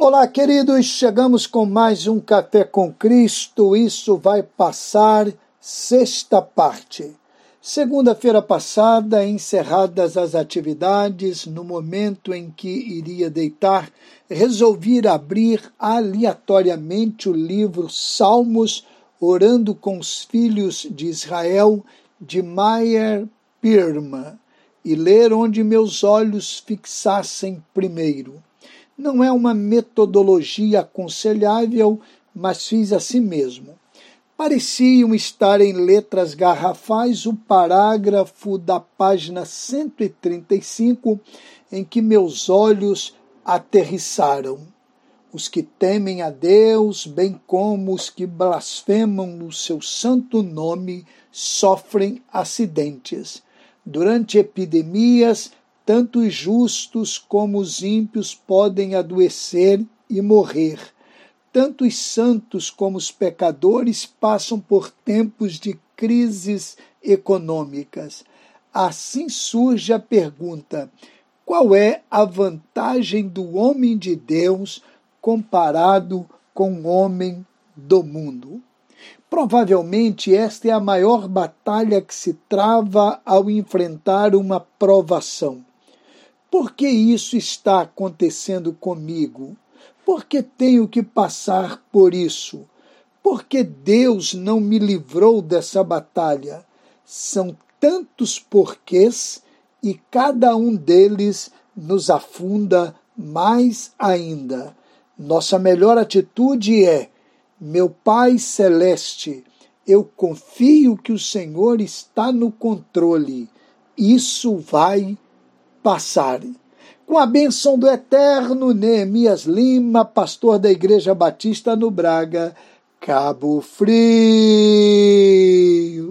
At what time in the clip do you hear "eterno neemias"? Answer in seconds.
117.88-119.44